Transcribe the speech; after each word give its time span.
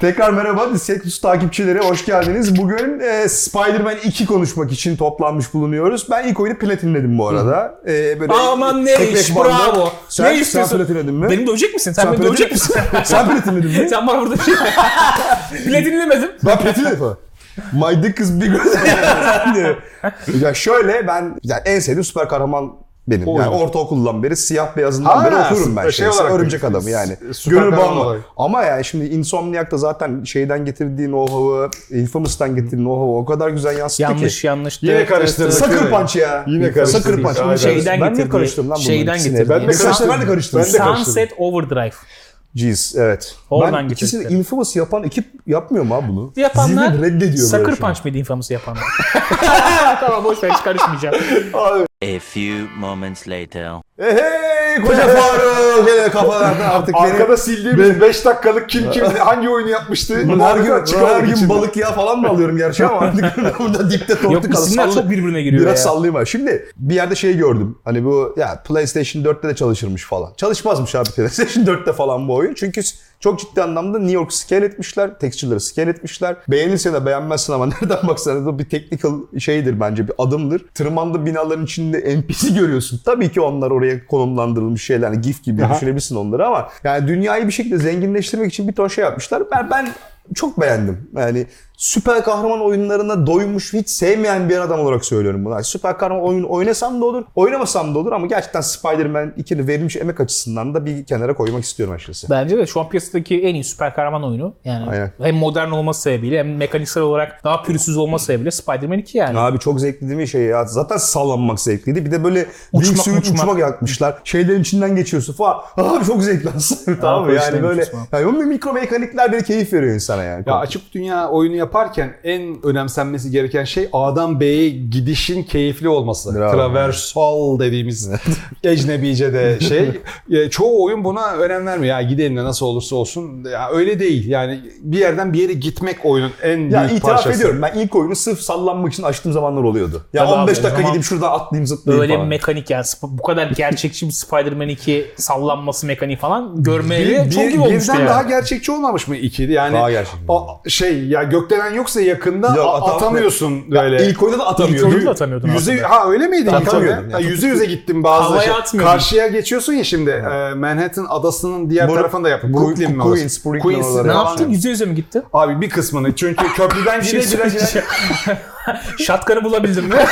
Tekrar 0.00 0.30
merhaba 0.30 0.74
Dissekus 0.74 1.20
takipçileri 1.20 1.78
hoş 1.78 2.04
geldiniz. 2.06 2.56
Bugün 2.58 3.00
e, 3.00 3.28
Spider-Man 3.28 3.94
2 4.04 4.26
konuşmak 4.26 4.72
için 4.72 4.96
toplanmış 4.96 5.54
bulunuyoruz. 5.54 6.06
Ben 6.10 6.28
ilk 6.28 6.40
oyunu 6.40 6.58
platinledim 6.58 7.18
bu 7.18 7.28
arada. 7.28 7.74
E, 7.86 8.20
böyle 8.20 8.32
Aman 8.32 8.84
ne 8.86 8.94
tek 8.94 9.16
iş 9.16 9.26
tek 9.26 9.36
bandı. 9.36 9.48
bravo. 9.48 9.92
Sen, 10.08 10.26
ne 10.26 10.34
sen 10.34 10.40
istiyorsun? 10.42 10.76
platinledin 10.78 11.14
mi? 11.14 11.30
Beni 11.30 11.46
dövecek 11.46 11.74
misin? 11.74 11.92
Sen, 11.92 12.02
Sen 12.02 12.12
beni 12.12 12.22
dövecek 12.22 12.52
misin? 12.52 12.74
sen 13.04 13.28
platinledin 13.28 13.82
mi? 13.82 13.88
Sen 13.90 14.06
bana 14.06 14.20
burada 14.20 14.34
bir 14.34 14.40
şey... 14.42 14.54
Platinlemedim. 15.64 16.30
Ben 16.46 16.58
platinledim. 16.58 17.16
My 17.72 18.02
dick 18.02 18.20
is 18.20 18.40
bigger 18.40 18.60
diyor. 19.54 19.76
ya 20.40 20.54
şöyle 20.54 21.06
ben 21.06 21.36
yani 21.42 21.62
en 21.64 21.78
sevdiğim 21.80 22.04
süper 22.04 22.28
kahraman 22.28 22.72
benim. 23.08 23.28
Yani 23.28 23.48
Oyun. 23.48 23.60
ortaokuldan 23.62 24.22
beri 24.22 24.36
siyah 24.36 24.76
beyazından 24.76 25.24
beri 25.24 25.34
okurum 25.36 25.76
ben. 25.76 25.90
şey 25.90 26.08
olarak 26.08 26.30
örümcek 26.32 26.62
bir- 26.62 26.66
adamı 26.66 26.90
yani. 26.90 27.16
Gönül 27.46 27.76
bağımlı. 27.76 28.18
Ama 28.36 28.62
yani 28.62 28.84
şimdi 28.84 29.04
Insomniac 29.04 29.70
da 29.70 29.78
zaten 29.78 30.24
şeyden 30.24 30.64
getirdiği 30.64 31.06
know-how'ı, 31.06 31.70
Infamous'tan 32.00 32.54
getirdiği 32.54 32.76
know-how'ı 32.76 33.18
o 33.18 33.24
kadar 33.24 33.48
güzel 33.50 33.78
yansıttı 33.78 34.02
Yanlış 34.02 34.40
ki. 34.40 34.46
yanlış. 34.46 34.82
Yine 34.82 34.94
Evet, 34.94 35.08
karıştırdık. 35.08 35.52
evet, 35.52 35.54
Sucker 35.64 35.86
Yine- 35.86 35.90
Punch 36.00 36.16
ya. 36.16 36.44
Yine 36.46 36.72
karıştırdık. 36.72 37.06
Sucker 37.06 37.22
Punch. 37.22 37.44
Bunu 37.44 37.58
Şeyden 37.58 38.00
ben 38.00 38.00
niye 38.00 38.08
getirdiği- 38.10 38.28
karıştırdım 38.30 38.70
lan 38.70 38.76
şeyden 38.76 39.16
getirdiği. 39.16 39.48
Ben 39.48 39.60
de 39.60 39.66
karıştırdım. 39.72 40.10
Ben 40.12 40.16
de 40.20 40.20
Ben 40.22 40.26
karıştırdım. 40.28 40.62
de 40.64 40.78
karıştırdım. 40.78 40.96
Sunset 41.04 41.32
Overdrive. 41.38 41.92
Jeez 42.54 42.94
evet. 42.98 43.34
Oradan 43.50 43.84
ben 43.84 43.88
ikisini 43.88 44.18
getirdikleri. 44.18 44.38
Infamous 44.40 44.76
yapan 44.76 45.04
ekip 45.04 45.24
yapmıyor 45.46 45.84
mu 45.84 45.94
abi 45.94 46.08
bunu? 46.08 46.32
Yapanlar 46.36 46.92
Zihni 46.92 47.02
reddediyor 47.06 47.48
an. 47.82 47.88
Punch 47.88 48.04
mıydı 48.04 48.18
Infamous'u 48.18 48.52
yapanlar? 48.52 48.82
tamam 50.00 50.24
boş 50.24 50.42
ver 50.42 50.50
hiç 50.50 50.62
karışmayacağım. 50.64 51.14
A 52.02 52.18
few 52.18 52.66
moments 52.78 53.28
later. 53.28 53.80
Hey 53.98 54.82
koca 54.82 55.08
Faruk. 55.16 55.86
Gene 55.86 56.08
kafalardan 56.10 56.60
artık 56.70 56.94
beni. 56.94 57.02
Arkada 57.12 57.36
sildiğimiz 57.36 58.00
5 58.00 58.24
dakikalık 58.24 58.68
kim 58.68 58.90
kim 58.90 59.04
hangi 59.04 59.48
oyunu 59.48 59.70
yapmıştı? 59.70 60.14
Her 60.16 60.24
gün, 60.56 60.96
her 61.06 61.20
gün 61.20 61.48
balık 61.48 61.76
yağı 61.76 61.94
falan 61.94 62.20
mı 62.20 62.28
alıyorum 62.28 62.56
gerçi 62.56 62.86
ama 62.86 63.00
artık 63.00 63.34
burada 63.58 63.90
dipte 63.90 64.14
tortu 64.14 64.32
Yok 64.34 64.44
isimler 64.54 64.84
Sallı- 64.84 64.94
çok 64.94 65.10
birbirine 65.10 65.42
giriyor 65.42 65.62
Biraz 65.62 65.78
ya. 65.78 65.84
sallayayım 65.84 66.14
var. 66.14 66.24
Şimdi 66.24 66.68
bir 66.76 66.94
yerde 66.94 67.14
şey 67.14 67.36
gördüm. 67.36 67.78
Hani 67.84 68.04
bu 68.04 68.34
ya 68.36 68.62
PlayStation 68.68 69.22
4'te 69.22 69.48
de 69.48 69.54
çalışırmış 69.54 70.04
falan. 70.04 70.32
Çalışmazmış 70.36 70.94
abi 70.94 71.10
PlayStation 71.16 71.64
4'te 71.64 71.92
falan 71.92 72.28
bu 72.28 72.34
oyun. 72.34 72.54
Çünkü 72.54 72.80
çok 73.20 73.40
ciddi 73.40 73.62
anlamda 73.62 73.98
New 73.98 74.14
York 74.14 74.32
scale 74.32 74.64
etmişler. 74.64 75.18
Texture'ları 75.18 75.60
scale 75.60 75.90
etmişler. 75.90 76.36
Beğenirsen 76.48 76.94
de 76.94 77.06
beğenmezsin 77.06 77.52
ama 77.52 77.66
nereden 77.80 78.08
baksan 78.08 78.46
da 78.46 78.58
bir 78.58 78.64
technical 78.64 79.12
şeydir 79.38 79.80
bence 79.80 80.08
bir 80.08 80.14
adımdır. 80.18 80.64
Tırmandığı 80.74 81.26
binaların 81.26 81.64
içinde 81.64 82.18
NPC 82.18 82.48
görüyorsun. 82.48 83.00
Tabii 83.04 83.32
ki 83.32 83.40
onlar 83.40 83.70
oraya 83.70 84.06
konumlandırılmış 84.06 84.84
şeyler. 84.84 85.06
Yani 85.06 85.20
GIF 85.20 85.42
gibi 85.42 85.64
Aha. 85.64 85.74
düşünebilirsin 85.74 86.16
onları 86.16 86.46
ama 86.46 86.68
yani 86.84 87.08
dünyayı 87.08 87.46
bir 87.46 87.52
şekilde 87.52 87.78
zenginleştirmek 87.78 88.52
için 88.52 88.68
bir 88.68 88.72
ton 88.72 88.88
şey 88.88 89.04
yapmışlar. 89.04 89.42
Ben, 89.50 89.70
ben 89.70 89.88
çok 90.34 90.60
beğendim. 90.60 91.10
Yani 91.16 91.46
süper 91.76 92.24
kahraman 92.24 92.64
oyunlarına 92.64 93.26
doymuş 93.26 93.72
hiç 93.72 93.90
sevmeyen 93.90 94.48
bir 94.48 94.58
adam 94.60 94.80
olarak 94.80 95.04
söylüyorum 95.04 95.44
bunu. 95.44 95.54
Yani 95.54 95.64
süper 95.64 95.98
kahraman 95.98 96.22
oyun 96.24 96.42
oynasam 96.44 97.00
da 97.00 97.04
olur, 97.04 97.24
oynamasam 97.34 97.94
da 97.94 97.98
olur 97.98 98.12
ama 98.12 98.26
gerçekten 98.26 98.60
Spider-Man 98.60 99.28
2'nin 99.38 99.66
verilmiş 99.68 99.96
emek 99.96 100.20
açısından 100.20 100.74
da 100.74 100.86
bir 100.86 101.04
kenara 101.04 101.34
koymak 101.34 101.64
istiyorum 101.64 101.94
açıkçası. 101.94 102.26
Bence 102.30 102.58
de 102.58 102.66
şu 102.66 102.80
an 102.80 102.88
piyasadaki 102.88 103.42
en 103.42 103.54
iyi 103.54 103.64
süper 103.64 103.94
kahraman 103.94 104.24
oyunu. 104.24 104.54
Yani 104.64 104.90
Aynen. 104.90 105.12
hem 105.22 105.34
modern 105.36 105.70
olması 105.70 106.00
sebebiyle 106.02 106.38
hem 106.38 106.56
mekaniksel 106.56 107.02
olarak 107.02 107.44
daha 107.44 107.62
pürüzsüz 107.62 107.96
olması 107.96 108.24
sebebiyle 108.24 108.50
Spider-Man 108.50 108.98
2 108.98 109.18
yani. 109.18 109.38
Abi 109.38 109.58
çok 109.58 109.80
zevkli 109.80 110.08
değil 110.08 110.20
mi 110.20 110.28
şey 110.28 110.42
ya? 110.42 110.64
Zaten 110.64 110.96
sallanmak 110.96 111.60
zevkliydi. 111.60 112.04
Bir 112.06 112.10
de 112.12 112.24
böyle 112.24 112.46
Uçmak, 112.72 112.84
wingsuit 112.96 113.24
uçmak. 113.24 113.38
uçmak 113.42 113.58
yakmışlar. 113.58 114.18
Şeylerin 114.24 114.60
içinden 114.60 114.96
geçiyorsun 114.96 115.32
falan. 115.32 115.56
Abi 115.76 116.04
çok 116.04 116.22
zevkli 116.22 116.50
aslında. 116.56 117.00
tamam? 117.00 117.30
Yani 117.34 117.62
böyle 117.62 117.84
yani 118.12 118.26
o 118.26 118.32
mikro 118.32 118.72
mekanikler 118.72 119.32
böyle 119.32 119.44
keyif 119.44 119.72
veriyor 119.72 119.94
insana 119.94 120.22
yani. 120.22 120.44
Ya 120.46 120.54
açık 120.56 120.94
dünya 120.94 121.28
oyunu 121.28 121.65
yaparken 121.70 122.16
en 122.24 122.66
önemsenmesi 122.66 123.30
gereken 123.30 123.64
şey 123.64 123.88
A'dan 123.92 124.40
B'ye 124.40 124.68
gidişin 124.68 125.42
keyifli 125.42 125.88
olması. 125.88 126.34
Bravo. 126.34 126.52
Traversal 126.52 127.58
dediğimiz 127.58 128.10
ecnebice'de 128.64 129.60
şey. 129.60 129.90
E, 130.30 130.50
Çoğu 130.50 130.84
oyun 130.84 131.04
buna 131.04 131.32
önem 131.32 131.66
vermiyor. 131.66 131.96
Ya 132.00 132.02
gidelim 132.08 132.36
de 132.36 132.44
nasıl 132.44 132.66
olursa 132.66 132.96
olsun. 132.96 133.44
Ya 133.44 133.70
öyle 133.70 134.00
değil. 134.00 134.28
Yani 134.28 134.60
bir 134.80 134.98
yerden 134.98 135.32
bir 135.32 135.40
yere 135.42 135.52
gitmek 135.52 135.96
oyunun 136.04 136.30
en 136.42 136.70
Ya 136.70 136.80
büyük 136.88 136.98
itiraf 136.98 137.16
parçası. 137.16 137.36
ediyorum 137.36 137.62
ben 137.62 137.78
ilk 137.78 137.96
oyunu 137.96 138.16
sırf 138.16 138.40
sallanmak 138.40 138.92
için 138.92 139.02
açtığım 139.02 139.32
zamanlar 139.32 139.62
oluyordu. 139.62 140.02
Ya 140.12 140.24
Tabii 140.24 140.34
abi, 140.34 140.40
15 140.42 140.58
o 140.58 140.62
dakika 140.62 140.76
zaman 140.76 140.92
gidip 140.92 141.04
şuradan 141.04 141.32
atlayayım 141.32 141.66
zıplayayım 141.66 142.00
Böyle 142.00 142.12
bir 142.12 142.16
falan. 142.16 142.28
mekanik 142.28 142.70
yani 142.70 142.84
bu 143.02 143.22
kadar 143.22 143.46
gerçekçi 143.50 144.06
bir 144.06 144.12
Spider-Man 144.12 144.68
2 144.68 145.06
sallanması 145.16 145.86
mekaniği 145.86 146.16
falan 146.16 146.62
görmeye 146.62 147.24
Bir, 147.24 147.30
çok 147.30 147.42
bir- 147.44 147.48
iyi 147.50 147.60
olmuştu 147.60 147.82
birden 147.92 147.98
yani. 148.00 148.08
daha 148.08 148.22
gerçekçi 148.22 148.72
olmamış 148.72 149.08
mı 149.08 149.16
ikiydi? 149.16 149.52
Yani 149.52 149.74
Daha 149.74 149.90
gerçekçi. 149.90 150.18
a- 150.28 150.68
şey 150.68 151.04
ya 151.04 151.22
gökdelen 151.56 151.74
yoksa 151.76 152.00
yakında 152.00 152.46
Yok, 152.56 152.66
atam- 152.82 152.96
atamıyorsun 152.96 153.50
Ya 153.68 153.82
böyle. 153.82 154.06
ilk 154.06 154.22
oyunda 154.22 154.38
da 154.38 154.46
atamıyordum. 154.46 154.88
İlk 154.88 154.94
oyunda 154.94 155.06
da 155.06 155.10
atamıyordun 155.10 155.48
Yüze, 155.48 155.72
aslında. 155.72 155.90
ha 155.90 156.08
öyle 156.10 156.26
miydi? 156.26 156.50
Oyunda? 156.50 156.86
Yani 156.90 157.12
Ha, 157.12 157.18
yüze 157.20 157.46
yüze 157.48 157.64
gittim 157.64 158.02
bazı 158.02 158.24
Havaya 158.24 158.42
şey. 158.42 158.52
atmıyordun. 158.52 158.92
Karşıya 158.92 159.26
geçiyorsun 159.26 159.72
ya 159.72 159.84
şimdi 159.84 160.10
e, 160.10 160.54
Manhattan 160.54 161.06
adasının 161.08 161.70
diğer 161.70 161.88
Bu- 161.88 161.94
tarafında 161.94 162.28
yaptım. 162.28 162.52
Bu- 162.52 162.60
Brooklyn 162.60 162.92
mi 162.92 162.98
Queens? 163.02 163.44
Brooklyn 163.44 163.60
Queens 163.60 163.86
oraları 163.86 164.08
Ne 164.08 164.12
falan. 164.12 164.24
yaptın? 164.24 164.48
Yüze 164.50 164.68
yüze 164.68 164.84
mi 164.84 164.94
gitti? 164.94 165.22
Abi 165.32 165.60
bir 165.60 165.70
kısmını 165.70 166.14
çünkü 166.16 166.46
köprüden 166.56 167.00
Bir 167.00 167.06
gire 167.06 167.22
şey 167.22 167.30
gire 167.30 167.48
gire. 167.48 167.50
söyleyeceğim. 167.50 167.88
Şatkanı 168.98 169.44
bulabildin 169.44 169.84
mi? 169.84 169.94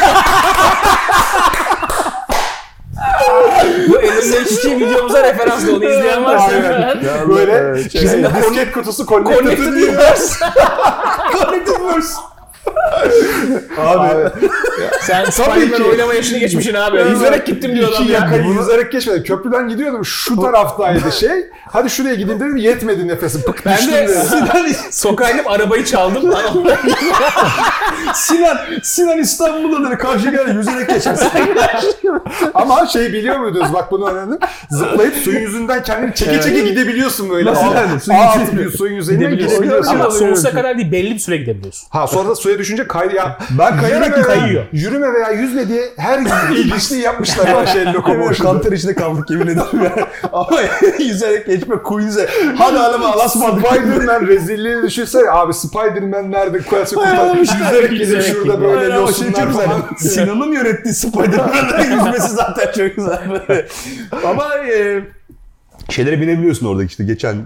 Bu 3.89 4.01
elimdeki 4.01 4.55
iki 4.55 4.77
videomuza 4.77 5.23
referans 5.23 5.67
da 5.67 5.77
onu 5.77 5.85
izleyen 5.85 6.25
varsa. 6.25 6.51
Böyle 7.29 7.53
evet, 7.53 7.93
şey, 7.93 8.03
disket 8.03 8.73
kutusu 8.73 9.07
connected 9.07 9.39
Connected. 9.45 9.67
Universe. 9.67 10.35
Connected 11.33 11.75
Abi. 13.79 14.31
Sen 15.01 15.25
Spider-Man 15.25 15.91
oynama 15.91 16.15
yaşını 16.15 16.39
geçmişsin 16.39 16.75
abi. 16.75 16.99
Yüzerek 17.11 17.47
gittim 17.47 17.77
diyor 17.77 17.89
adam 17.93 18.09
ya. 18.09 18.19
yaka 18.19 18.37
yüzerek 18.37 18.93
geçmedi. 18.93 19.23
Köprüden 19.23 19.69
gidiyordum. 19.69 20.05
Şu 20.05 20.41
taraftaydı 20.41 21.13
şey. 21.13 21.51
Hadi 21.73 21.91
şuraya 21.91 22.15
gideyim 22.15 22.41
dedim. 22.41 22.57
Yetmedi 22.57 23.09
nefesim. 23.09 23.43
Pık 23.43 23.67
Ben 23.67 23.89
de. 23.93 24.09
Sinan 24.09 24.67
sokağa 24.91 25.31
inip 25.31 25.51
arabayı 25.51 25.85
çaldım. 25.85 26.23
Sinan, 28.15 28.59
Sinan 28.83 29.19
İstanbul'da 29.19 29.91
dedi 29.91 29.99
karşı 29.99 30.31
gel 30.31 30.57
yüzerek 30.57 30.89
geçersin. 30.89 31.29
Ama 32.55 32.87
şey 32.87 33.13
biliyor 33.13 33.39
muydunuz? 33.39 33.73
Bak 33.73 33.91
bunu 33.91 34.09
öğrendim. 34.11 34.39
Zıplayıp 34.71 35.15
suyun 35.17 35.41
yüzünden 35.41 35.83
kendini 35.83 36.15
çeke 36.15 36.41
çeke 36.41 36.61
gidebiliyorsun 36.61 37.31
böyle. 37.31 37.51
Nasıl 37.51 37.67
yani? 37.75 38.01
Suyun 38.01 38.71
suyun 38.71 38.97
üzerine 38.97 39.25
Gidebiliyorsun. 39.25 39.91
Ama 39.91 40.11
sonsuza 40.11 40.51
kadar 40.51 40.79
değil 40.79 40.93
belli 40.93 41.15
bir 41.15 41.19
süre 41.19 41.37
gidebiliyorsun. 41.37 41.89
Ha 41.91 42.07
sonra 42.07 42.29
da 42.29 42.35
suya 42.35 42.54
düşünce 42.59 42.87
kay 42.87 43.15
ya. 43.15 43.39
Ben 43.59 43.77
kayarak 43.81 44.15
veya- 44.19 44.23
kayıyor. 44.27 44.65
Yürüme 44.73 45.15
veya 45.15 45.31
yüzme 45.31 45.69
diye 45.69 45.83
her 45.97 46.19
ilginçliği 46.57 47.03
yapmışlar 47.03 47.63
o 47.63 47.67
şey 47.67 47.83
Evet, 47.83 47.95
lokomosyonda. 47.95 48.53
kanter 48.53 48.73
içinde 48.73 48.95
kaldık 48.95 49.31
yemin 49.31 49.47
ederim 49.47 49.83
ya. 49.85 50.09
Ama 50.33 50.61
yüzerek 50.99 51.47
geçme 51.47 51.77
Queens'e. 51.83 52.29
Hadi 52.59 52.79
alama 52.79 53.09
alasmadık. 53.13 53.67
Spider-Man 53.67 54.27
rezilliğini 54.27 54.83
düşünsene 54.83 55.31
abi 55.31 55.55
Spider-Man 55.55 56.31
nerede 56.33 56.59
kuyası 56.59 56.95
kurtar 56.97 57.37
yüzerek 57.37 57.91
gidip 57.91 58.01
Yüzerek 58.01 58.25
şurada 58.27 58.55
gidiyor. 58.55 58.75
böyle 58.81 58.95
yosunlar 58.95 59.53
falan. 59.53 59.83
Sinan'ın 59.99 60.53
yönettiği 60.53 60.95
Spider-Man'ın 60.95 61.97
yüzmesi 61.97 62.29
zaten 62.35 62.67
çok 62.67 62.97
güzel. 62.97 63.19
Ama 64.25 64.55
e, 64.57 65.01
şeylere 65.91 66.21
binebiliyorsun 66.21 66.67
oradaki 66.67 66.87
işte 66.91 67.05
geçen 67.05 67.37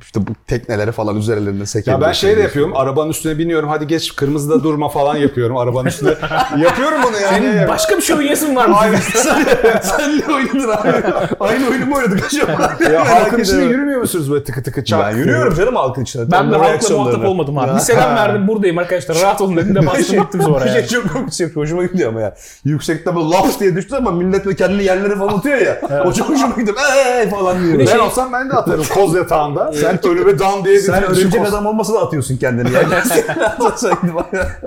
işte 0.00 0.20
bu 0.26 0.30
teknelere 0.46 0.92
falan 0.92 1.16
üzerlerinde 1.16 1.58
Ya 1.60 1.66
sekebiliyorsun. 1.66 2.06
ben 2.08 2.12
şey 2.12 2.36
de 2.36 2.40
yapıyorum 2.40 2.76
arabanın 2.76 3.10
üstüne 3.10 3.38
biniyorum 3.38 3.68
hadi 3.68 3.86
geç 3.86 4.16
kırmızıda 4.16 4.62
durma 4.64 4.88
falan 4.88 5.16
yapıyorum 5.16 5.56
arabanın 5.56 5.86
üstüne. 5.86 6.10
yapıyorum 6.58 6.98
bunu 7.06 7.16
yani. 7.20 7.36
Senin 7.36 7.68
başka 7.68 7.96
bir 7.96 8.02
şey 8.02 8.16
oynayasın 8.16 8.56
var 8.56 8.66
mı? 8.66 8.76
sen, 9.14 9.44
sen 9.82 10.18
ne 10.18 10.34
oynadın 10.34 10.68
abi? 10.68 10.92
Aynı 11.40 11.68
oyunu 11.68 11.86
mu 11.86 11.96
oynadık 11.96 12.24
acaba? 12.26 12.76
Ya 12.92 13.10
halkın 13.10 13.38
içinde 13.40 13.64
yürümüyor 13.64 14.00
musunuz 14.00 14.30
böyle 14.32 14.44
tıkı 14.44 14.62
tıkı 14.62 14.84
çak? 14.84 15.00
Ben 15.12 15.16
yürüyorum 15.16 15.54
canım 15.54 15.76
halkın 15.76 16.02
içinde. 16.02 16.30
Ben 16.30 16.52
de 16.52 16.56
halkla 16.56 16.96
muhatap 16.96 17.24
olmadım 17.24 17.58
abi. 17.58 17.68
Ya. 17.68 17.74
Bir 17.76 17.80
selam 17.80 18.14
verdim 18.16 18.48
buradayım 18.48 18.78
arkadaşlar. 18.78 19.20
Rahat 19.22 19.40
olun 19.40 19.56
dedim 19.56 19.74
de 19.74 19.86
bastım 19.86 20.20
gittim 20.22 20.42
sonra 20.42 20.64
Bir 20.64 20.70
şey 20.70 20.80
yani. 20.80 20.88
çok 20.88 21.12
komik 21.12 21.32
şey, 21.32 21.52
hoşuma 21.54 21.84
gidiyor 21.84 22.08
ama 22.08 22.20
ya. 22.20 22.34
Yüksekte 22.64 23.16
böyle 23.16 23.28
laps 23.28 23.60
diye 23.60 23.76
düştü 23.76 23.94
ama 23.96 24.10
millet 24.10 24.46
ve 24.46 24.54
kendini 24.56 24.84
yerlere 24.84 25.16
falan 25.16 25.38
atıyor 25.38 25.58
ya. 25.58 25.80
O 26.06 26.12
çok 26.12 26.28
hoşuma 26.28 26.56
gidiyor. 26.56 26.76
Eee 26.96 27.28
falan 27.30 27.63
diyor. 27.66 27.78
Ben 27.78 27.86
şey- 27.86 28.00
olsam 28.00 28.32
ben 28.32 28.50
de 28.50 28.54
atarım 28.54 28.84
koz 28.94 29.14
yatağında. 29.14 29.72
Sen 29.80 30.06
önüme 30.06 30.38
dan 30.38 30.64
diye 30.64 30.78
Sen 30.80 31.02
bir 31.02 31.06
örümcek 31.08 31.40
koz- 31.40 31.48
adam 31.48 31.66
olmasa 31.66 31.94
da 31.94 31.98
atıyorsun 32.00 32.36
kendini. 32.36 32.68
Yani. 32.74 32.94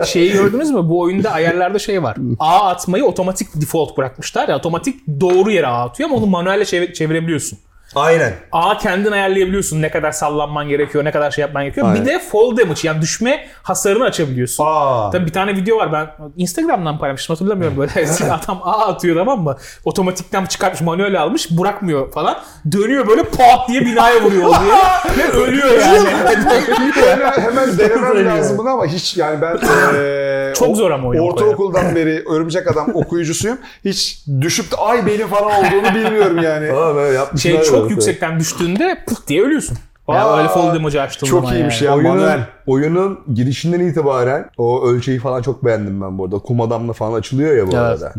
Şeyi 0.06 0.34
gördünüz 0.34 0.72
mü? 0.72 0.80
Bu 0.84 1.00
oyunda 1.00 1.32
ayarlarda 1.32 1.80
şey 1.80 2.04
var. 2.04 2.18
A 2.40 2.68
atmayı 2.70 3.06
otomatik 3.06 3.48
default 3.62 3.98
bırakmışlar. 3.98 4.50
Ya 4.50 4.58
otomatik 4.58 5.08
doğru 5.20 5.52
yere 5.52 5.68
A 5.68 5.84
atıyor 5.86 6.10
ama 6.10 6.18
onu 6.18 6.26
manuelle 6.26 6.64
çevir- 6.66 6.94
çevirebiliyorsun. 6.94 7.60
Aynen. 7.96 8.34
A 8.52 8.78
kendin 8.78 9.12
ayarlayabiliyorsun 9.12 9.82
ne 9.82 9.92
kadar 9.92 10.12
sallanman 10.12 10.68
gerekiyor, 10.70 11.06
ne 11.06 11.12
kadar 11.12 11.32
şey 11.32 11.42
yapman 11.42 11.64
gerekiyor. 11.64 11.88
Aynen. 11.90 12.02
Bir 12.06 12.10
de 12.10 12.20
fall 12.20 12.58
damage 12.58 12.80
yani 12.84 13.02
düşme 13.02 13.48
hasarını 13.64 14.04
açabiliyorsun. 14.04 14.64
Aa. 14.68 15.10
Tabii 15.12 15.26
bir 15.26 15.34
tane 15.34 15.56
video 15.56 15.78
var 15.78 15.94
ben 15.94 16.08
Instagram'dan 16.38 17.00
paylaşmıştım 17.00 17.36
hatırlamıyorum 17.36 17.78
böyle 17.78 17.92
adam 18.32 18.62
A 18.64 18.88
atıyor 18.88 19.16
tamam 19.16 19.44
mı? 19.44 19.56
Otomatikten 19.86 20.46
çıkartmış 20.46 20.82
manuel 20.82 21.22
almış 21.22 21.52
bırakmıyor 21.52 22.12
falan. 22.12 22.38
Dönüyor 22.72 23.08
böyle 23.08 23.24
pat 23.24 23.68
diye 23.70 23.82
binaya 23.82 24.22
vuruyor 24.24 24.50
diye 24.50 25.18
ve 25.18 25.32
ölüyor 25.38 25.70
yani. 25.82 26.08
hemen, 27.08 27.32
hemen 27.32 27.78
denemem 27.78 28.26
lazım 28.26 28.58
bunu 28.58 28.70
ama 28.70 28.86
hiç 28.86 29.18
yani 29.18 29.42
ben 29.42 29.58
eee, 29.94 30.54
Çok 30.56 30.70
o- 30.70 30.76
zor 30.76 30.92
ama 30.92 31.08
oyun 31.08 31.22
Ortaokuldan 31.22 31.96
beri 31.96 32.24
Örümcek 32.30 32.72
Adam 32.72 32.92
okuyucusuyum. 32.94 33.58
Hiç 33.86 34.24
düşüp 34.42 34.72
de 34.72 34.76
ay 34.76 35.06
benim 35.06 35.28
falan 35.28 35.52
olduğunu 35.52 35.96
bilmiyorum 35.96 36.38
yani. 36.44 36.72
Aa, 36.72 36.96
böyle 36.96 37.18
yapmışlar 37.18 37.52
şey 37.52 37.62
çok 37.64 37.77
böyle. 37.82 37.94
yüksekten 37.94 38.40
düştüğünde 38.40 38.98
pıt 39.08 39.28
diye 39.28 39.42
ölüyorsun. 39.42 39.78
Yani 40.10 40.20
Aa, 40.20 40.38
öyle 40.38 40.48
fall 40.50 40.76
damage'ı 40.76 41.02
açtığın 41.02 41.28
çok 41.28 41.52
iyiymiş 41.52 41.82
yani. 41.82 41.90
ya. 41.90 41.96
Oyunun, 41.98 42.18
manuel. 42.18 42.48
oyunun 42.68 43.20
girişinden 43.34 43.80
itibaren 43.80 44.50
o 44.58 44.84
ölçeği 44.88 45.20
falan 45.20 45.42
çok 45.42 45.66
beğendim 45.66 46.02
ben 46.02 46.18
bu 46.18 46.24
arada. 46.26 46.40
Kum 46.40 46.62
adamla 46.62 46.94
falan 46.94 47.20
açılıyor 47.20 47.56
ya 47.58 47.64
bu 47.68 47.72
Evet. 47.72 47.80
arada. 47.80 48.14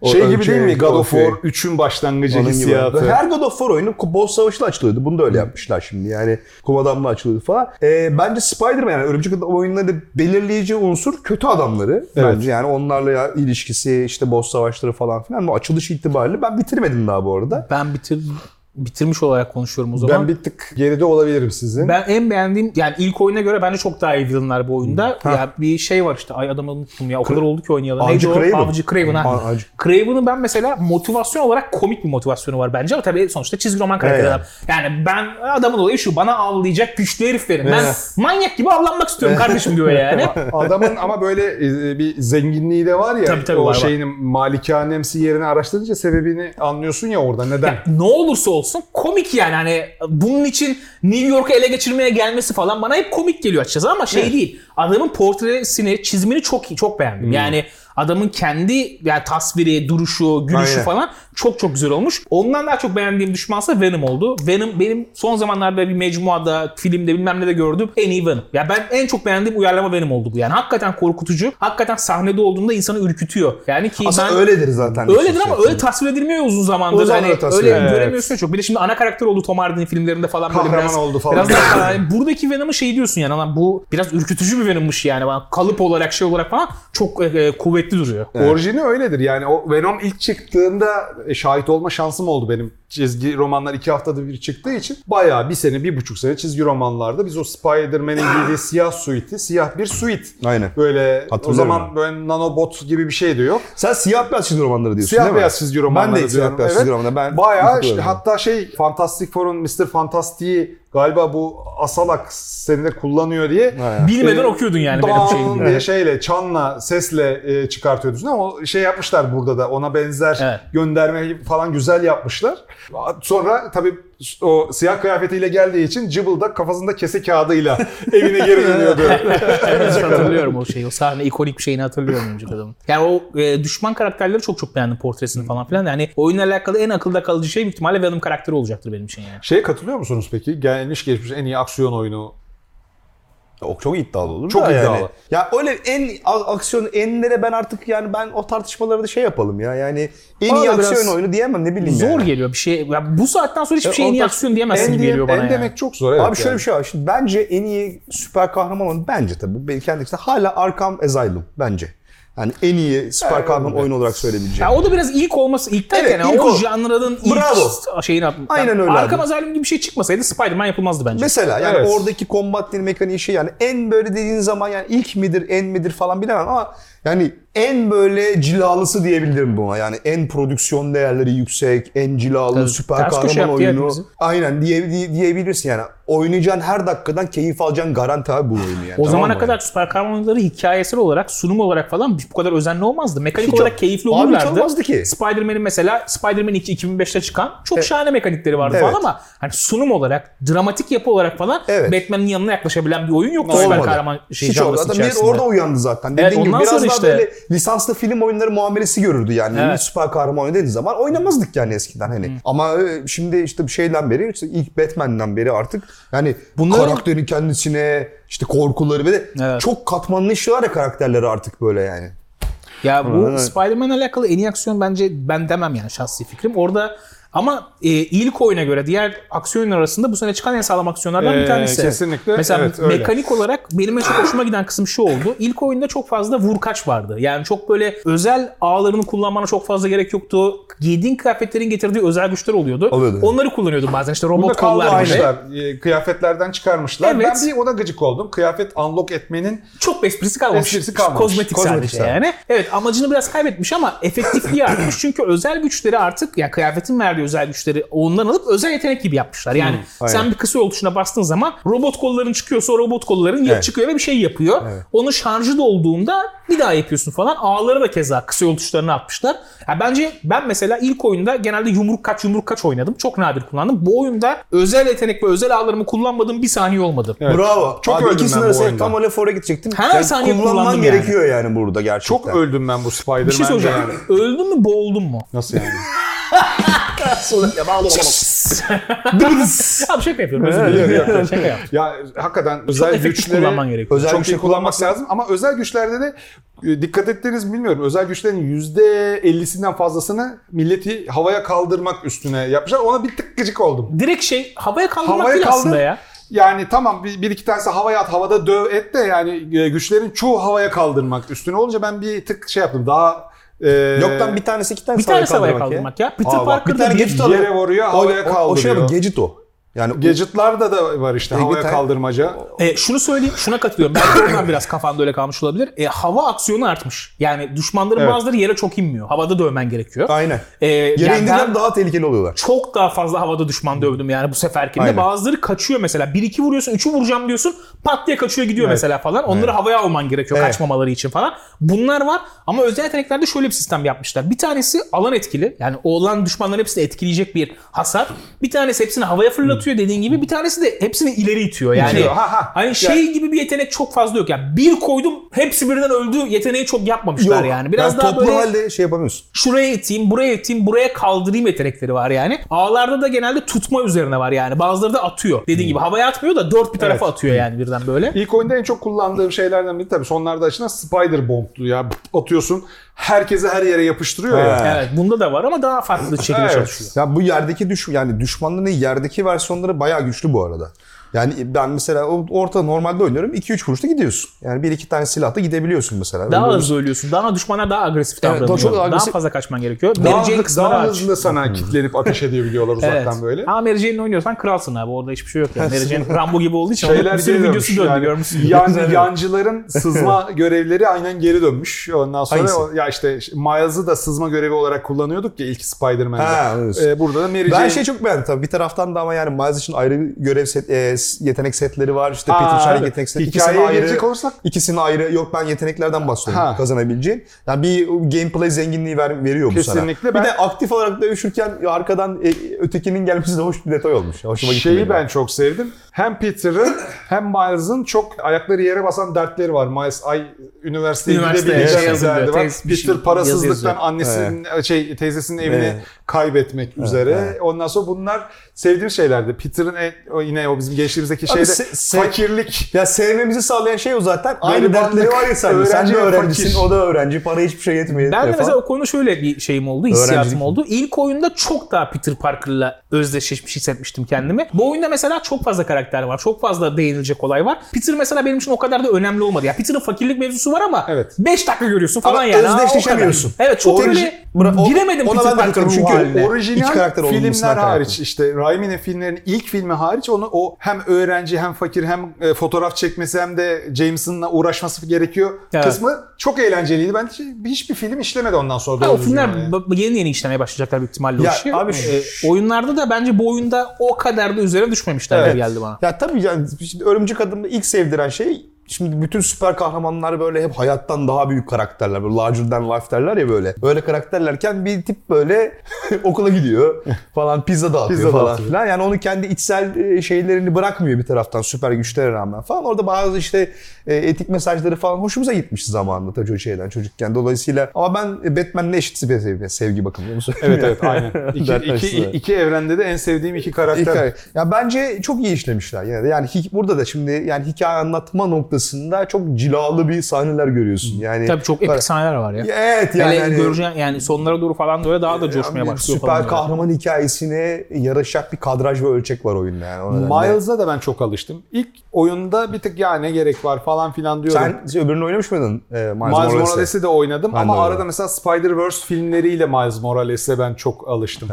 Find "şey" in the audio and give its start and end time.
0.08-0.28, 1.10-1.24, 25.78-26.04, 54.06-54.32, 82.74-82.94, 86.12-86.28, 103.12-103.38, 108.38-108.70, 118.66-118.82, 137.48-137.62, 149.06-149.22, 152.56-152.86, 153.94-154.08, 156.62-156.74, 169.68-169.80, 173.18-173.34, 204.32-204.48, 264.00-264.18, 283.34-283.46, 304.22-304.52, 312.48-312.60, 318.62-318.70, 352.74-353.12, 358.70-358.82, 395.30-395.42, 407.70-407.84, 432.50-432.76, 434.62-434.96, 443.76-443.94, 447.60-447.76, 488.08-488.46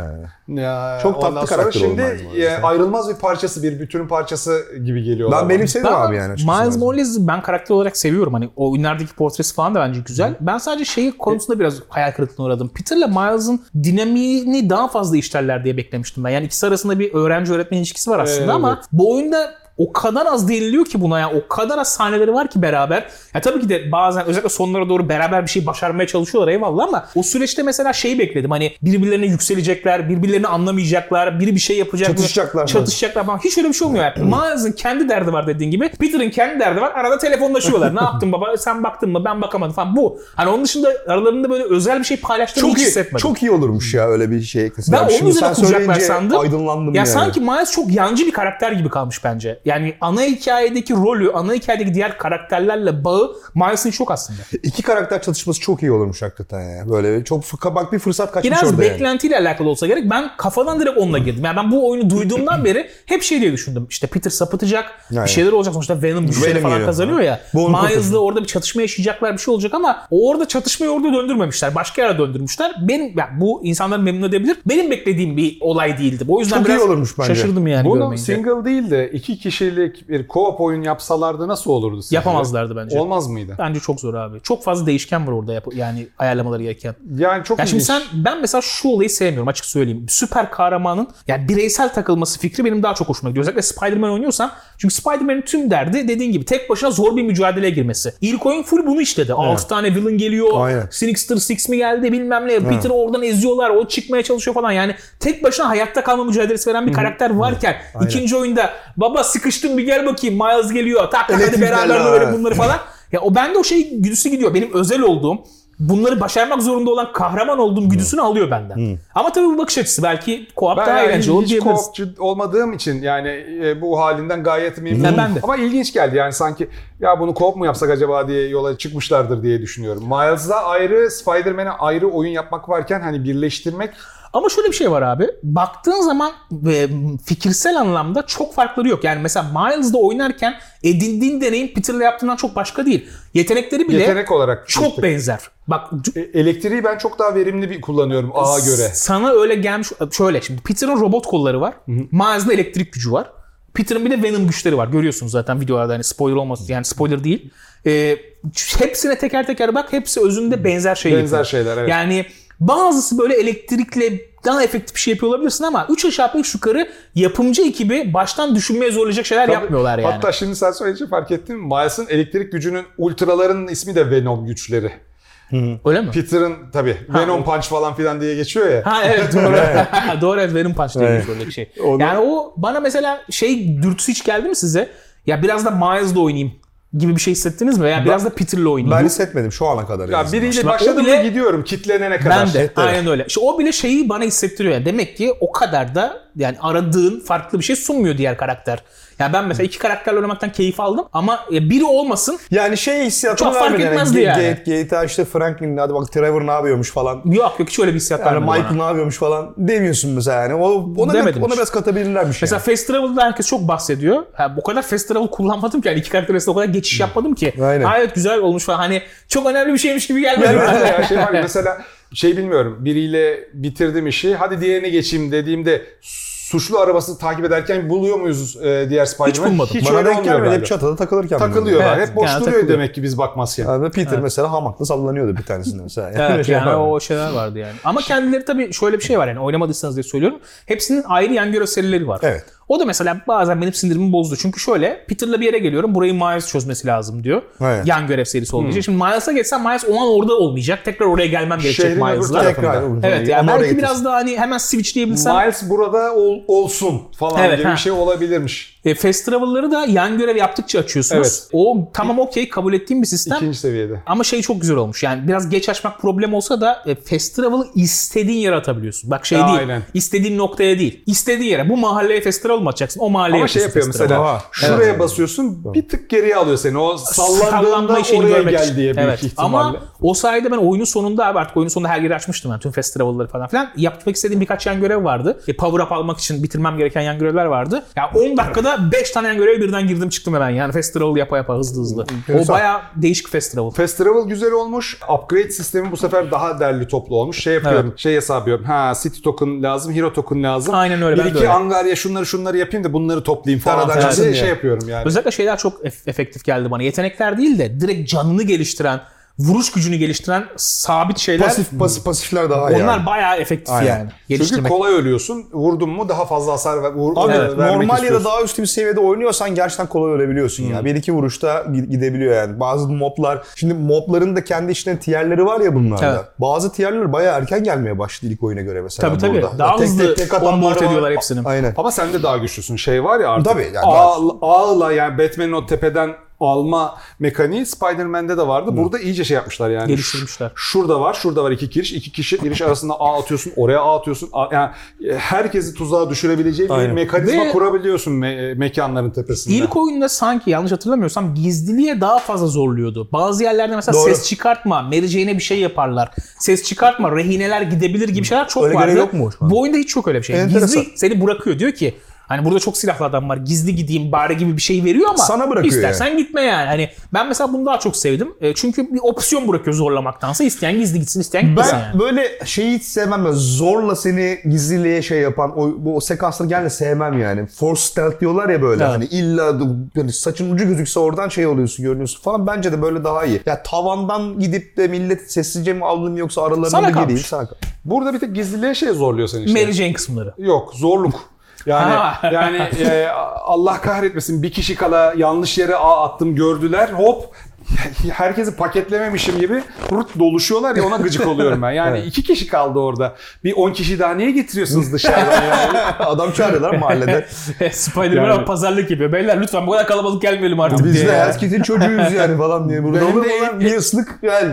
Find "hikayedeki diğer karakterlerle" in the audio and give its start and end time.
51.53-53.03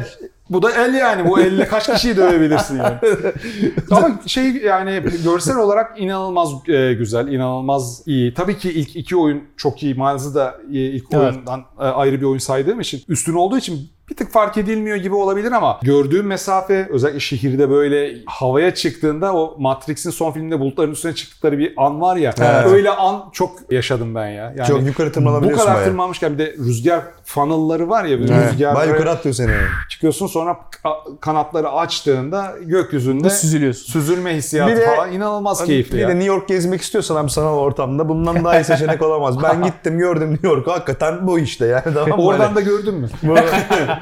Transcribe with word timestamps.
Bu 0.50 0.62
da 0.62 0.84
el 0.84 0.94
yani. 0.94 1.30
Bu 1.30 1.40
elle 1.40 1.68
kaç 1.68 1.86
kişiyi 1.92 2.16
dövebilirsin 2.16 2.76
yani. 2.78 2.98
Ama 3.90 4.10
şey 4.26 4.56
yani 4.56 5.02
görsel 5.24 5.56
olarak 5.56 6.00
inanılmaz 6.00 6.68
e, 6.68 6.92
güzel, 6.92 7.28
inanılmaz 7.28 8.02
iyi. 8.06 8.34
Tabii 8.34 8.58
ki 8.58 8.72
ilk 8.72 8.96
iki 8.96 9.16
oyun 9.16 9.42
çok 9.56 9.82
iyi. 9.82 9.94
Miles'ı 9.94 10.34
da 10.34 10.56
e, 10.72 10.78
ilk 10.78 11.04
Evet. 11.12 11.32
oyundan 11.34 11.60
e, 11.80 11.82
ayrı 11.82 12.20
bir 12.20 12.26
oyun 12.26 12.38
saydığım 12.38 12.80
için 12.80 13.02
üstün 13.08 13.34
olduğu 13.34 13.58
için 13.58 13.90
bir 14.10 14.16
tık 14.16 14.30
fark 14.32 14.56
edilmiyor 14.56 14.96
gibi 14.96 15.14
olabilir 15.14 15.52
ama 15.52 15.78
gördüğüm 15.82 16.26
mesafe 16.26 16.88
özellikle 16.90 17.20
şehirde 17.20 17.70
böyle 17.70 18.14
havaya 18.26 18.74
çıktığında 18.74 19.34
o 19.34 19.54
Matrix'in 19.58 20.10
son 20.10 20.32
filminde 20.32 20.60
bulutların 20.60 20.90
üstüne 20.92 21.14
çıktıkları 21.14 21.58
bir 21.58 21.74
an 21.76 22.00
var 22.00 22.16
ya. 22.16 22.34
Evet. 22.38 22.66
Öyle 22.66 22.90
an 22.90 23.24
çok 23.32 23.50
yaşadım 23.72 24.14
ben 24.14 24.26
ya. 24.28 24.54
Yani 24.56 24.66
Çok 24.68 24.82
yukarı 24.86 25.08
bu 25.08 25.12
tırmanabiliyorsun 25.12 25.64
kadar 25.64 25.74
bayağı. 25.76 25.88
tırmanmışken 25.88 26.32
bir 26.34 26.38
de 26.38 26.52
rüzgar 26.52 27.00
funnel'ları 27.24 27.88
var 27.88 28.04
ya. 28.04 28.18
bir 28.20 28.30
Evet, 28.30 28.52
Rüzgar 28.52 28.74
bayağı 28.74 28.92
yukarı 28.92 29.10
atıyor 29.10 29.34
seni. 29.34 29.50
çıkıyorsun 29.88 30.26
sonra 30.26 30.56
ka- 30.84 31.20
kanatları 31.20 31.70
açtığında 31.70 32.54
gökyüzünde 32.62 33.30
Süzülüyorsun. 33.30 33.92
süzülme 33.92 34.34
hissiyatı 34.36 34.72
Bir 34.72 34.76
de- 34.80 34.94
falan 34.96 35.12
inanılmaz 35.12 35.60
Hani 35.60 35.66
keyifli 35.66 35.94
bir 35.96 36.00
ya. 36.02 36.08
de 36.08 36.12
New 36.14 36.26
York 36.26 36.48
gezmek 36.48 36.80
istiyorsan 36.80 37.16
abi 37.16 37.30
sanal 37.30 37.56
ortamda 37.58 38.08
bundan 38.08 38.44
daha 38.44 38.60
iyi 38.60 38.64
seçenek 38.64 39.02
olamaz. 39.02 39.42
Ben 39.42 39.62
gittim 39.64 39.98
gördüm 39.98 40.30
New 40.32 40.48
York'u 40.48 40.72
hakikaten 40.72 41.26
bu 41.26 41.38
işte 41.38 41.66
yani 41.66 41.82
tamam? 41.94 42.18
Oradan 42.20 42.44
Hani 42.44 42.56
da 42.56 42.60
gördün 42.60 42.94
mü? 42.94 43.08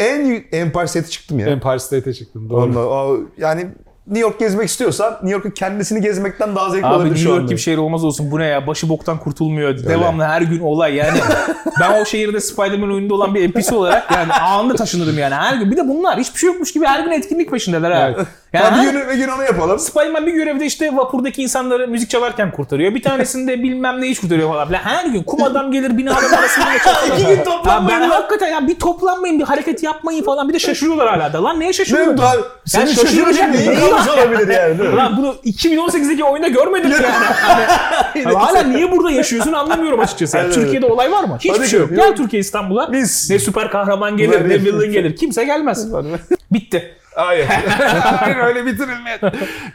en 0.00 0.44
Empire 0.52 0.86
State'e 0.86 1.10
çıktım 1.10 1.38
ya. 1.38 1.46
Empire 1.48 1.78
State'e 1.78 2.14
çıktım. 2.14 2.50
Doğru. 2.50 2.62
Ondan- 2.62 2.86
o- 2.86 3.20
yani 3.38 3.68
New 4.08 4.20
York 4.20 4.38
gezmek 4.38 4.68
istiyorsan 4.68 5.12
New 5.12 5.30
York'un 5.30 5.50
kendisini 5.50 6.00
gezmekten 6.00 6.56
daha 6.56 6.70
zevkli 6.70 6.86
Abi 6.86 6.94
olabilir 6.94 7.10
New 7.10 7.22
şu 7.22 7.28
York 7.28 7.40
anda. 7.40 7.50
gibi 7.50 7.60
şehir 7.60 7.78
olmaz 7.78 8.04
olsun. 8.04 8.30
Bu 8.30 8.38
ne 8.38 8.46
ya? 8.46 8.66
Başı 8.66 8.88
boktan 8.88 9.18
kurtulmuyor. 9.18 9.78
Devamlı 9.84 10.24
her 10.24 10.42
gün 10.42 10.60
olay 10.60 10.94
yani. 10.94 11.18
ben 11.80 12.02
o 12.02 12.04
şehirde 12.04 12.40
Spider-Man 12.40 12.92
oyununda 12.92 13.14
olan 13.14 13.34
bir 13.34 13.48
NPC 13.48 13.74
olarak 13.74 14.10
yani 14.10 14.32
anında 14.32 14.74
taşınırım 14.74 15.18
yani. 15.18 15.34
Her 15.34 15.56
gün. 15.56 15.70
Bir 15.70 15.76
de 15.76 15.88
bunlar 15.88 16.18
hiçbir 16.18 16.38
şey 16.38 16.46
yokmuş 16.46 16.72
gibi 16.72 16.86
her 16.86 17.00
gün 17.00 17.10
etkinlik 17.10 17.50
peşindeler 17.50 17.90
ha. 17.90 18.12
Evet. 18.16 18.26
Yani 18.52 18.86
bir 18.86 18.92
gün, 18.92 19.08
bir 19.08 19.14
gün 19.14 19.28
onu 19.28 19.42
yapalım. 19.44 19.78
Spider-Man 19.78 20.26
bir 20.26 20.32
görevde 20.32 20.66
işte 20.66 20.96
vapurdaki 20.96 21.42
insanları 21.42 21.88
müzik 21.88 22.10
çalarken 22.10 22.50
kurtarıyor. 22.50 22.94
Bir 22.94 23.02
tanesinde 23.02 23.62
bilmem 23.62 24.00
ne 24.00 24.06
iş 24.08 24.20
kurtarıyor 24.20 24.48
falan. 24.48 24.66
filan. 24.66 24.80
Her 24.80 25.06
gün 25.06 25.22
kum 25.22 25.42
adam 25.42 25.72
gelir 25.72 25.98
binaların 25.98 26.36
arasında 26.36 26.72
geçer. 26.72 26.94
İki 27.18 27.26
gün 27.26 27.44
toplanmayın 27.44 28.00
Ben 28.00 28.08
hakikaten 28.08 28.48
ya 28.48 28.66
bir 28.68 28.78
toplanmayın 28.78 29.38
bir 29.38 29.44
hareket 29.44 29.82
yapmayın 29.82 30.22
falan. 30.24 30.48
Bir 30.48 30.54
de 30.54 30.58
şaşırıyorlar 30.58 31.08
hala 31.08 31.32
da. 31.32 31.44
Lan 31.44 31.60
neye 31.60 31.60
Benim 31.64 31.74
şaşırıyorsun? 31.74 32.18
daha 32.18 32.34
senin 32.64 32.86
şaşıracak 32.86 33.54
kalmış 34.04 34.18
olabilir 34.24 34.48
yani 34.54 34.78
değil 34.78 34.90
mi? 34.90 34.96
Lan 34.96 35.16
bunu 35.16 35.36
2018'deki 35.44 36.24
oyunda 36.24 36.48
görmedim 36.48 36.90
yani. 36.90 37.06
Hani, 37.06 37.64
hani 38.24 38.34
hala 38.36 38.62
niye 38.62 38.90
burada 38.92 39.10
yaşıyorsun 39.10 39.52
anlamıyorum 39.52 40.00
açıkçası. 40.00 40.36
Yani 40.36 40.52
Türkiye'de 40.52 40.86
olay 40.86 41.12
var 41.12 41.24
mı? 41.24 41.36
Hiçbir 41.40 41.58
Hadi 41.58 41.68
şey 41.68 41.80
yok. 41.80 41.90
Gel 41.96 42.16
Türkiye 42.16 42.40
İstanbul'a. 42.40 42.92
Biz- 42.92 43.30
Ne 43.30 43.38
süper 43.38 43.70
kahraman 43.70 44.16
gelir, 44.16 44.48
ne 44.48 44.64
villain 44.64 44.92
gelir. 44.92 45.16
Kimse 45.16 45.44
gelmez. 45.44 45.88
Bitti. 46.52 46.94
Hayır. 47.18 47.46
Hayır 48.18 48.36
öyle 48.36 48.66
bitirilmez. 48.66 49.20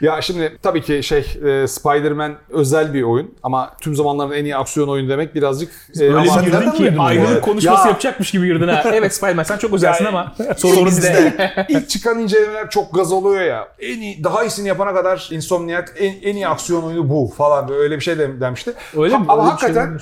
ya 0.00 0.22
şimdi 0.22 0.58
tabii 0.62 0.82
ki 0.82 1.02
şey 1.02 1.18
e, 1.44 1.66
Spider-Man 1.68 2.32
özel 2.50 2.94
bir 2.94 3.02
oyun 3.02 3.34
ama 3.42 3.70
tüm 3.80 3.94
zamanların 3.96 4.32
en 4.32 4.44
iyi 4.44 4.56
aksiyon 4.56 4.88
oyunu 4.88 5.08
demek 5.08 5.34
birazcık 5.34 5.72
e, 6.00 6.02
Öyle 6.04 6.16
ama- 6.30 6.40
bir 6.42 6.46
girdin 6.46 6.70
ki 6.70 6.94
ayrılık 6.98 7.42
konuşması 7.42 7.82
Ya. 7.82 7.88
yapacakmış 7.88 8.30
gibi 8.30 8.46
girdin 8.46 8.68
ha. 8.68 8.82
Evet 8.92 9.14
Spider-Man 9.14 9.42
sen 9.42 9.58
çok 9.58 9.72
özelsin 9.74 10.04
ama 10.04 10.34
sorun 10.56 10.86
bizde. 10.86 11.32
İlk 11.68 11.88
çıkan 11.88 12.18
incelemeler 12.18 12.70
çok 12.70 12.94
gaz 12.94 13.12
oluyor 13.12 13.42
ya. 13.42 13.68
En 13.80 14.00
iyi, 14.00 14.24
daha 14.24 14.44
iyisini 14.44 14.68
yapana 14.68 14.94
kadar 14.94 15.28
Insomniac 15.30 15.86
en, 15.98 16.14
en 16.22 16.34
iyi 16.36 16.48
aksiyon 16.48 16.82
oyunu 16.82 17.08
bu 17.10 17.32
falan 17.36 17.68
böyle 17.68 17.80
öyle 17.82 17.96
bir 17.96 18.04
şey 18.04 18.18
de- 18.18 18.40
demişti. 18.40 18.72
Öyle 18.98 19.14
Ha- 19.14 19.18
mi? 19.20 19.26
Ama 19.28 19.42
Öyle 19.44 19.54
bir 19.54 19.60
şey 19.60 19.68
hakikaten 19.68 19.98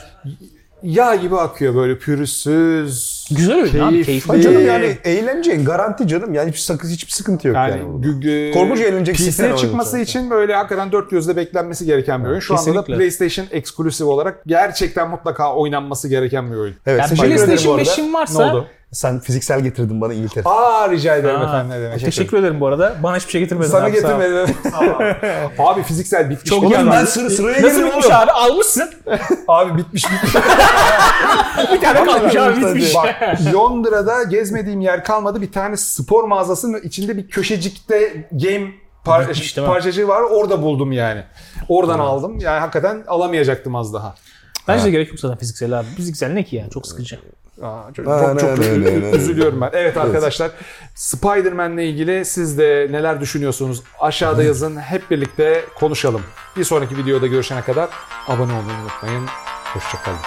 yağ 0.83 1.15
gibi 1.15 1.37
akıyor 1.37 1.75
böyle 1.75 1.99
pürüzsüz. 1.99 3.23
Güzel 3.31 3.57
oyun 3.63 3.79
abi, 3.79 4.05
keyifli. 4.05 4.43
canım 4.43 4.67
yani 4.67 4.97
eğlence 5.05 5.55
garanti 5.55 6.09
canım 6.09 6.35
yani 6.35 6.49
hiçbir 6.49 6.61
sakız 6.61 6.91
hiçbir 6.91 7.13
sıkıntı 7.13 7.49
yok 7.49 7.57
yani. 7.57 7.71
Yani 7.71 7.83
gü- 8.07 8.53
Korkunç 8.53 8.81
eğleneceksin 8.81 9.33
PC'ye 9.33 9.57
çıkması 9.57 9.99
için 9.99 10.31
böyle 10.31 10.55
hakikaten 10.55 10.93
dört 10.93 11.11
gözle 11.11 11.37
beklenmesi 11.37 11.85
gereken 11.87 12.25
bir 12.25 12.29
oyun. 12.29 12.41
Şu 12.41 12.55
anda 12.55 12.63
da 12.63 12.71
kesinlikle. 12.71 12.97
PlayStation 12.97 13.47
eksklusif 13.51 14.07
olarak 14.07 14.43
gerçekten 14.47 15.11
mutlaka 15.11 15.55
oynanması 15.55 16.09
gereken 16.09 16.53
bir 16.53 16.57
oyun. 16.57 16.75
Evet, 16.87 17.01
Yani 17.01 17.21
PlayStation 17.21 17.75
arada. 17.79 17.83
5'in 17.83 18.09
Ne 18.09 18.13
varsa 18.13 18.51
oldu? 18.53 18.67
Sen 18.93 19.21
fiziksel 19.21 19.61
getirdin 19.61 20.01
bana 20.01 20.13
İngiltere. 20.15 20.45
Aa 20.49 20.91
rica 20.91 21.17
ederim 21.17 21.37
Ha, 21.41 21.45
efendim 21.45 21.71
ne 21.71 21.83
demek. 21.83 22.01
Teşekkür 22.01 22.37
ederim 22.37 22.61
bu 22.61 22.67
arada. 22.67 22.95
Bana 23.03 23.17
hiçbir 23.17 23.31
şey 23.31 23.41
getirmedin. 23.41 23.71
Sana 23.71 23.85
abi, 23.85 24.01
sağ 24.01 24.09
ol. 24.17 24.21
getirmedim. 24.21 24.57
Abi 25.59 25.83
fiziksel 25.83 26.31
bitmiş. 26.31 26.51
Çok 26.51 26.63
Oğlum 26.65 26.73
iyi 26.73 26.87
ben 26.87 27.01
abi. 27.01 27.07
sıra 27.07 27.31
sıraya 27.31 27.63
Nasıl 27.63 27.69
girdim 27.77 27.87
bitmiş 27.87 28.07
oğlum. 28.07 28.17
abi? 28.17 28.31
Almışsın. 28.31 28.91
Abi 29.49 29.79
bitmiş 29.79 30.05
bitmiş. 30.05 30.35
Bir 31.73 31.81
tane 31.81 32.05
kalmış 32.05 32.37
abi 32.37 32.57
bitmiş. 32.57 32.95
Bak 32.95 33.15
Londra'da 33.55 34.23
gezmediğim 34.23 34.81
yer 34.81 35.05
kalmadı. 35.05 35.41
Bir 35.43 35.53
tane 35.53 35.77
spor 35.77 36.25
mağazasının 36.25 36.81
içinde 36.83 37.17
bir 37.17 37.29
köşecikte 37.29 38.27
game 38.33 38.71
par- 39.07 39.23
Bitmiş, 39.23 39.55
parçacığı 39.55 40.09
var. 40.09 40.23
Orada 40.23 40.63
buldum 40.63 40.93
yani. 40.93 41.23
Oradan 41.69 41.99
aldım. 41.99 42.39
Yani 42.39 42.61
hakikaten 42.61 43.05
alamayacaktım 43.09 43.77
az 43.77 43.95
daha. 43.95 44.15
Bence 44.69 44.85
de 44.85 44.91
gerek 44.91 45.09
yok 45.09 45.21
zaten 45.21 45.39
fiziksel 45.39 45.79
abi. 45.81 45.87
Fiziksel 45.97 46.31
ne 46.33 46.45
ki 46.45 46.57
ya? 46.57 46.71
Çok 46.71 46.87
sıkıcı. 46.87 47.19
Aa, 47.63 47.93
çok, 47.97 48.07
çok, 48.07 48.41
çok 48.41 48.59
üzülüyorum 49.15 49.61
ben. 49.61 49.71
Evet 49.73 49.97
arkadaşlar 49.97 50.51
Spider-Man'le 50.95 51.79
ilgili 51.79 52.25
siz 52.25 52.59
de 52.59 52.89
neler 52.91 53.21
düşünüyorsunuz? 53.21 53.83
Aşağıda 54.01 54.43
yazın. 54.43 54.77
Hep 54.77 55.11
birlikte 55.11 55.65
konuşalım. 55.75 56.23
Bir 56.57 56.65
sonraki 56.65 56.97
videoda 56.97 57.27
görüşene 57.27 57.63
kadar 57.63 57.89
abone 58.29 58.53
olmayı 58.53 58.79
unutmayın. 58.79 59.27
Hoşçakalın. 59.75 60.19